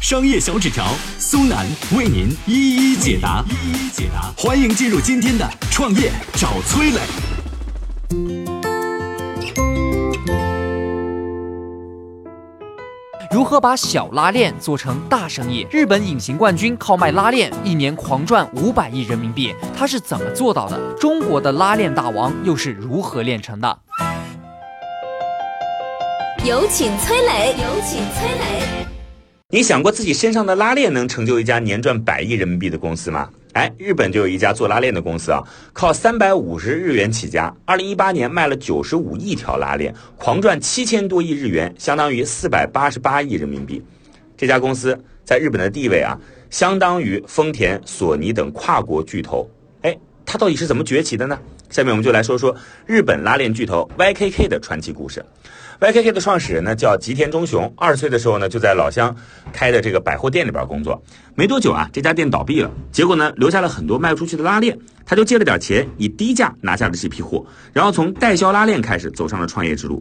[0.00, 0.86] 商业小纸条
[1.18, 4.32] 苏南为您一一解答，一一解答。
[4.34, 7.00] 欢迎进入今天的创业找崔磊。
[13.30, 15.66] 如何把小拉链做成大生意？
[15.70, 20.80] 日本隐形冠军靠卖拉链一年狂赚五百亿人民币，他是怎么做到的？
[20.94, 23.78] 中国的拉链大王又是如何炼成的？
[26.42, 28.79] 有请崔磊，有请崔磊。
[29.52, 33.28] 你想过自己身上的拉链能成就一家年赚百亿人民币的公司吗？
[33.54, 43.82] 哎，日本就有一家做拉链的公司啊，靠三百五十日元起家，二零一八年卖了九十五亿条拉链，狂赚七千多亿日元，相当于四百八十八亿人民币。
[44.36, 46.16] 这家公司在日本的地位啊，
[46.48, 49.50] 相当于丰田、索尼等跨国巨头。
[50.30, 51.36] 它到底是怎么崛起的呢？
[51.70, 52.54] 下面我们就来说说
[52.86, 55.24] 日本拉链巨头 YKK 的传奇故事。
[55.80, 59.16] YKK 的创始人呢叫吉田忠雄，二十岁的时候呢就在老乡
[59.52, 61.02] 开的这个百货店里边工作。
[61.34, 64.78] 没多久啊，这家店倒闭了，结果呢留下了很多卖不出去的拉链，
[65.10, 70.00] 他就借了点钱，以低价拿下了这批货，然后从代销拉链开始走上了创业之路。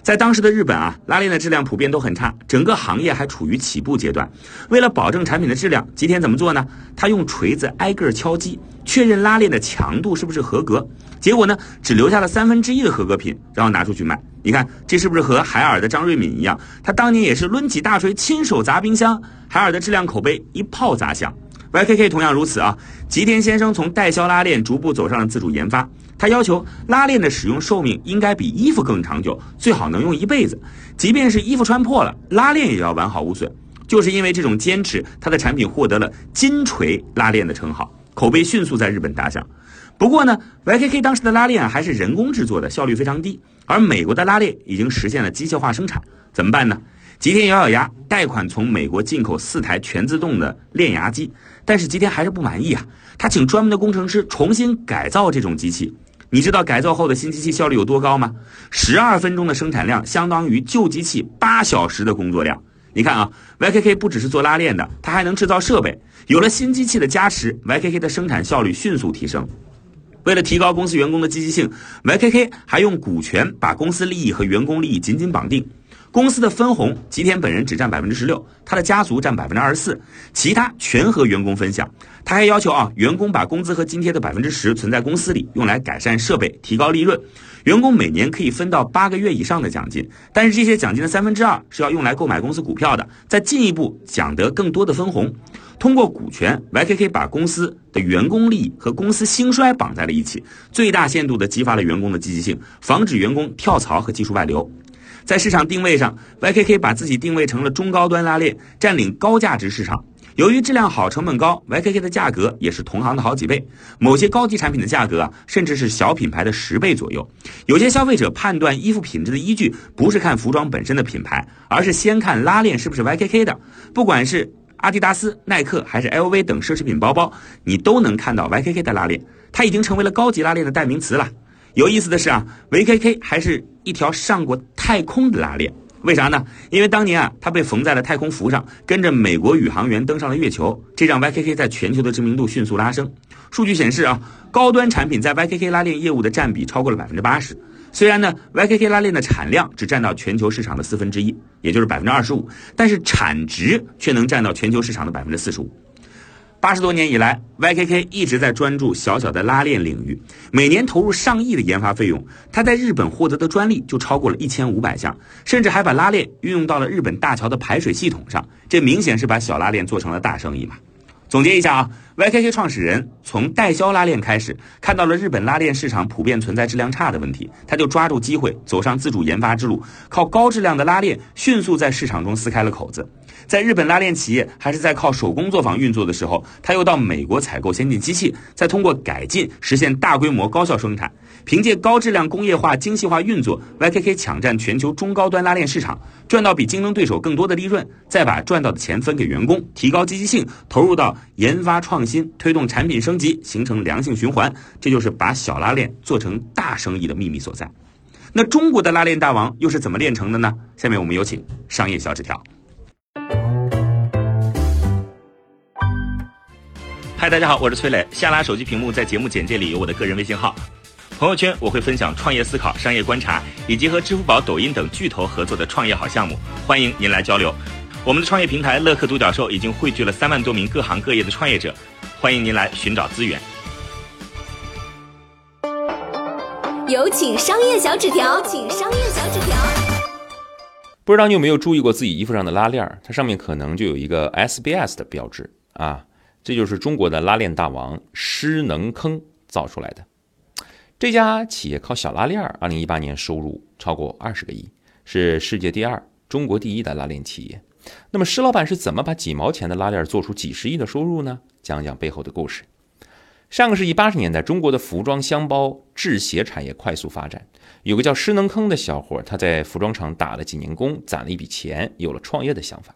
[0.00, 4.30] 在当时的日本啊，拉链的质量普遍都很差，整个行业还处于起步阶段。
[4.68, 6.64] 为了保证产品的质量，吉田怎么做呢？
[6.94, 10.86] 他用锤子挨个敲击，确认拉链的强度是不是合格。
[11.18, 14.16] 结果呢，只留下了三分之一的合格品，然后拿出去卖。
[14.44, 16.56] 你看，这是不是和海尔的张瑞敏一样？
[16.80, 21.34] 他当年也是抡起大锤亲手砸冰箱，海尔的质量口碑一炮砸响。
[21.74, 22.78] YKK 同样如此啊！
[23.08, 30.56] 吉田先生从代销拉链逐步走上了自主研发，他要求拉链的使用寿命应该比衣服更长久，最好能用一辈子。
[30.96, 33.52] 即便是衣服穿破了，拉链也要完好无损。
[33.88, 39.44] 就是因为这种坚持，他的产品获得了“金锤拉链”的称号，口碑迅速在日本打响。
[39.98, 43.40] 不过呢，YKK 当时的拉链还是人工制作的，效率非常低。
[43.66, 46.00] 而美国的拉链已经实现了机械化生产，
[46.32, 46.80] 怎么办呢？
[47.18, 51.32] 吉田咬咬牙，贷款从美国进口四台全自动的链牙机。
[51.64, 52.86] 但是吉田还是不满意啊，
[53.18, 55.94] 他请专门的工程师重新改造这种机器。
[56.30, 58.34] 你知道改造后的新机器效率有多高吗？
[58.70, 62.60] 十二分钟的生产量相当于旧机器八小时的工作量。
[62.92, 66.00] 你看啊，YKK 不只是做拉链的，它还能制造设备。
[66.26, 69.48] 有了新机器的加持，YKK 的生产效率迅速提升。
[70.24, 71.70] 为了提高公司员工的积极性
[72.02, 75.68] ，YKK 还用股权把公司利益和员工利益紧紧绑定。
[76.14, 80.00] 公司的分红，吉田本人只占百分之十六，他的家族占百分之二十四，
[80.32, 81.90] 其他全和员工分享。
[82.24, 87.20] 他还要求啊，员工把工资和津贴的百分之十存在公司里，用来改善设备，提高利润。
[87.64, 95.34] 员工每年可以分到八个月以上的奖金，但是这些奖金的三分之二是要用来购买公司股票的，再进一步奖得更多的分红。
[95.80, 104.70] 通过股权，YKK 把公司的员工利益和公司兴衰绑在了一起，最大限度地激发了员工的积极性，防止员工跳槽和技术外流。
[105.24, 110.04] 在市场定位上，YKK 把自己定位成了中高端拉链，占领高价值市场。
[110.36, 113.64] 由于质量好、成本高，YKK 的价格也是同行的好几倍。
[113.98, 117.26] 某些高级产品的价格啊，甚至是小品牌的十倍左右。
[117.66, 123.58] 有些消费者判断衣服品质的依据，不是看服装本身的品牌，而是先看拉链是不是 YKK 的。
[123.94, 131.30] 不管是阿迪达斯、耐克还是 LV 等奢侈品包包，你都能看到 YKK 的拉链，它已经成为了高级拉链的代名词了。
[131.74, 136.44] 有意思的是啊，YKK 还是一条上过太空的拉链，为啥呢？
[136.70, 143.12] 因为当年啊，它被缝在了太空服上，跟着美国宇航员登上了月球，这让 YKK 在全球的知名度迅速拉升。
[143.50, 144.20] 数据显示啊，
[144.52, 147.56] 高端产品在 YKK 拉链业务的占比超过了百分之八十。
[147.90, 155.70] 虽然呢，YKK 拉链的产量只占到全球市场的四分之一，也就是百分之二十五，但是产值却能占到全球市场的百分之四十五。
[156.64, 160.18] 八十多年以来，YKK 一直在专注小小的拉链领域，
[160.50, 162.26] 每年投入上亿的研发费用。
[162.50, 168.48] 它在日本获得的专利就超过了一千五百项，甚至还把拉链运用到了日本大桥的排水系统上。
[168.66, 170.76] 这明显是把小拉链做成了大生意嘛。
[171.34, 183.10] 总结一下啊，YKK 创始人从代销拉链开始，看到了日本拉链市场普遍存在质量差的问题，他就抓住机会走上自主研发之路，靠高质量的拉链迅速在市场中撕开了口子。
[183.48, 191.10] 在日本拉链企业还是在靠手工作坊运作的时候，他又到美国采购先进机器，再通过改进实现大规模高效生产。
[191.44, 204.52] 凭借高质量工业化、精细化运作，YKK 抢占全球中高端拉链市场，赚到比竞争对手更多的利润，再把赚到的钱分给员工，提高积极性，投入到研发创新，推动产品升级，形成良性循环。
[204.80, 207.70] 这就是把小拉链做成大生意的秘密所在。
[208.32, 210.52] 那中国的拉链大王又是怎么炼成的呢？
[210.76, 212.42] 下面我们有请商业小纸条。
[217.16, 218.06] 嗨，大家好，我是崔磊。
[218.10, 220.54] 下拉手机屏幕，在节目简介里有我的个人微信号。
[221.24, 227.50] 朋友圈我会分享创业思考、商业观察，以及和支付宝、抖音等巨头合作的创业好项目，欢迎您来交流。
[228.04, 231.74] 我们的创业平台乐客独角兽已经汇聚了三万多名各行各业的创业者，
[232.20, 233.40] 欢迎您来寻找资源。
[236.88, 239.56] 有请商业小纸条，请商业小纸条。
[241.04, 243.00] 不知道你有没有注意过自己衣服上的拉链？
[243.02, 246.04] 它上面可能就有一个 SBS 的标志啊，
[246.42, 249.18] 这就是中国的拉链大王施能坑
[249.48, 250.04] 造出来的。
[250.96, 254.70] 这家企业靠小拉链儿，二零一八年收入超过二十个亿，
[255.04, 257.60] 是世界第二、中国第一的拉链企业。
[258.12, 261.40] 那么施老板是怎么把几毛钱的拉链做出几十亿的收入呢？
[261.62, 262.62] 讲讲背后的故事。
[263.50, 267.46] 上个世纪八十年代，中国的服装、箱包、制鞋产业快速发展。
[267.82, 272.94] 有个叫施能坑的小伙，他在服装厂打了几年工，攒了一笔钱，有了创业的想法。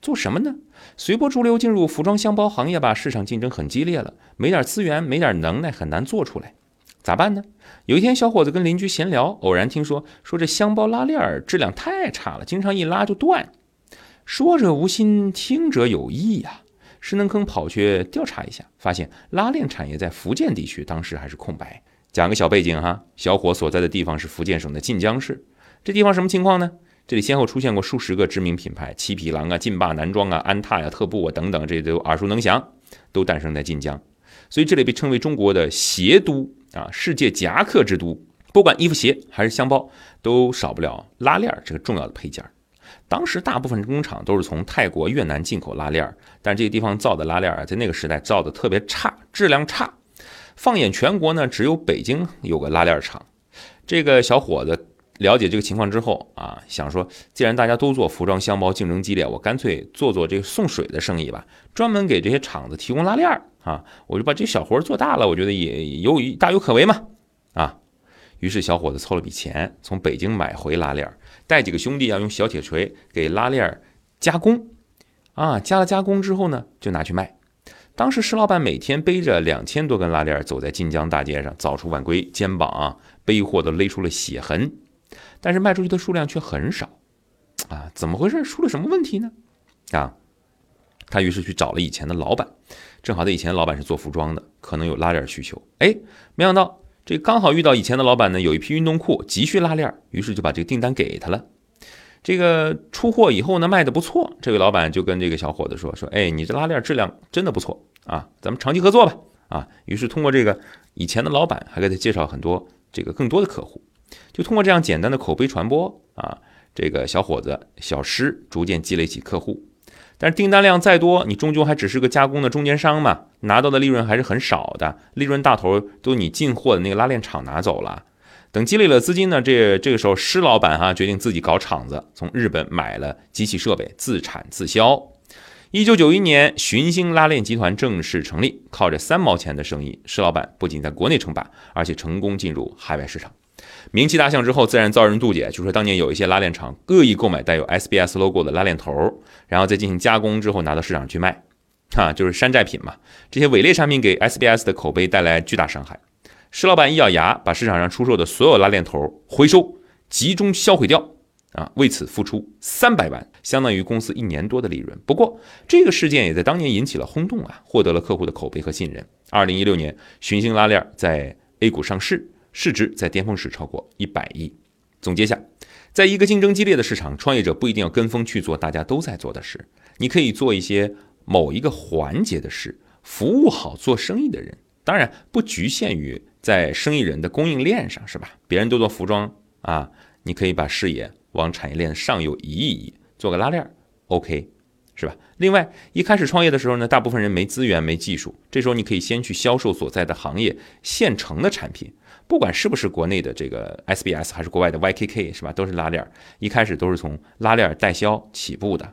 [0.00, 0.54] 做什么呢？
[0.96, 6.54] 随波逐流进入服装箱包行业吧，市场竞争很激烈了，没点资源，没点能耐，很难做出来。
[7.02, 7.42] 咋办呢？
[7.86, 13.50] 有一天，小伙子跟邻居闲聊，偶然听说说这箱包拉链质量太差了，经常一拉就断。
[14.24, 16.62] 说者无心，听者有意呀。
[17.00, 21.82] 施能坑跑去调查一下，发现拉链产业在福建地区当时还是空白。
[22.12, 25.44] 讲个小背景哈，小伙所在的地方是福建省的晋江市。
[25.82, 26.70] 这地方什么情况呢？
[27.08, 32.68] 这里先后出现过数十个知名品牌，七匹狼啊、劲霸男装啊、安踏呀、特步啊等等，这都耳熟能详，
[33.10, 34.00] 都诞生在晋江。
[34.48, 38.20] 所以这里被称为中国的鞋都啊，世界夹克之都。
[38.52, 39.88] 不管衣服、鞋还是箱包，
[40.20, 42.44] 都少不了拉链这个重要的配件。
[43.08, 49.90] 当时大部分工厂都是从泰国、越南进口拉链，但这个地方造的拉链啊，在那个时代造的特别差，质量差。
[50.56, 53.24] 放眼全国呢，只有北京有个拉链厂。
[53.86, 54.86] 这个小伙子
[55.18, 67.02] 了解这个情况之后啊，想说，既然大家都做服装箱包，竞争激烈，我干脆做做这个送水的生意吧，专门给这些厂子提供拉链儿啊，我就把这小活做大了，我觉得也有大有可为嘛
[67.54, 67.78] 啊。
[68.40, 71.16] 于是小伙子凑了笔钱，从北京买回拉链儿。
[71.46, 73.80] 带几个兄弟要，用小铁锤给拉链
[74.18, 74.68] 加工，
[75.34, 77.36] 啊，加了加工之后呢，就拿去卖。
[77.94, 84.72] 当时石老板每天背着两千多根拉链走在晋江大街上，早出晚归，肩膀啊背货都勒出了血痕，
[85.40, 86.88] 但是卖出去的数量却很少，
[87.68, 88.42] 啊，怎么回事？
[88.42, 89.30] 出了什么问题呢？
[89.92, 90.16] 啊，
[91.12, 92.48] 他于是去找了以前的老板，
[93.02, 95.60] 正好他以前老板是做服装的，可能有拉链需求。
[95.78, 95.94] 哎，
[96.34, 96.80] 没想到。
[97.04, 101.44] 这刚好遇到以前的老板呢，有一批运动裤急需拉链，于是就把这个订单给他了。
[102.22, 104.36] 这个出货以后呢，卖的不错。
[104.40, 109.16] 这位老板就跟这个小伙子说：“说，哎，你这拉链质量真的不错啊，咱们长期合作吧。”
[109.50, 110.60] 啊，于是通过这个
[110.94, 113.82] 以前的老板还给他介绍很多这个更多的客户，
[114.32, 116.38] 就通过这样简单的口碑传播啊，
[116.72, 119.60] 这个小伙子小施逐渐积累起客户。
[120.22, 128.04] 但是订单量再多，你终究还只是个加工的中间商嘛，拿到的利润还是很少的，利润大头都你进货的那个拉链厂拿走了。
[128.52, 135.08] 等积累了资金呢，这这个时候施老板哈决定自己搞厂子，从日本买了机器设备，自产自销。
[135.72, 143.32] 一九九一年，寻星拉链集团正式成立，靠着三毛钱的生意，施老板不仅在国内称霸，而且成功进入海外市场。
[143.90, 145.40] 名气大响之后，自然遭人妒忌。
[145.50, 151.42] 就说当年有一些拉链厂恶意购买带有 SBS logo 的拉链头，然后再进行加工之后拿到市场去卖，
[151.90, 152.96] 哈，就是山寨品嘛。
[153.30, 156.00] 这些伪劣产品给 SBS 的口碑带来巨大伤害。
[156.50, 159.76] 施老板一咬牙，把市场上出售的所有拉链头回收，
[160.10, 161.10] 集中销毁掉，
[161.52, 164.98] 啊，为此付出三百万，相当于公司一年多的利润。
[165.06, 169.06] 不过这个事件也在当年引起了轰动啊，获得了客户的口碑和信任。
[169.30, 172.28] 二零一六年，寻星拉链在 A 股上市。
[172.52, 174.52] 市值在巅峰时超过一百亿。
[175.00, 175.40] 总结下，
[175.92, 179.66] 在一个竞争激烈的市场，创业者不一定要跟风去做大家都在做的事，
[179.98, 180.94] 你可以做一些
[181.24, 184.56] 某一个环节的事，服务好做生意的人。
[184.84, 188.30] 当然，不局限于在生意人的供应链上，是吧？
[188.46, 189.90] 别人都做服装啊，
[190.22, 193.68] 你可以把视野往产业链上游移一移，做个拉链
[194.06, 194.50] ，OK。
[195.02, 195.16] 是吧？
[195.38, 201.92] 另外，一开始创业的时候呢，大部分人没资源、没技术，这时候你可以先去销售所在的行业现成的产品，
[202.28, 205.52] 不管是不是国内的这个 SBS 还是国外的 YKK，是吧？
[205.52, 208.92] 都是拉链，一开始都是从拉链代销起步的。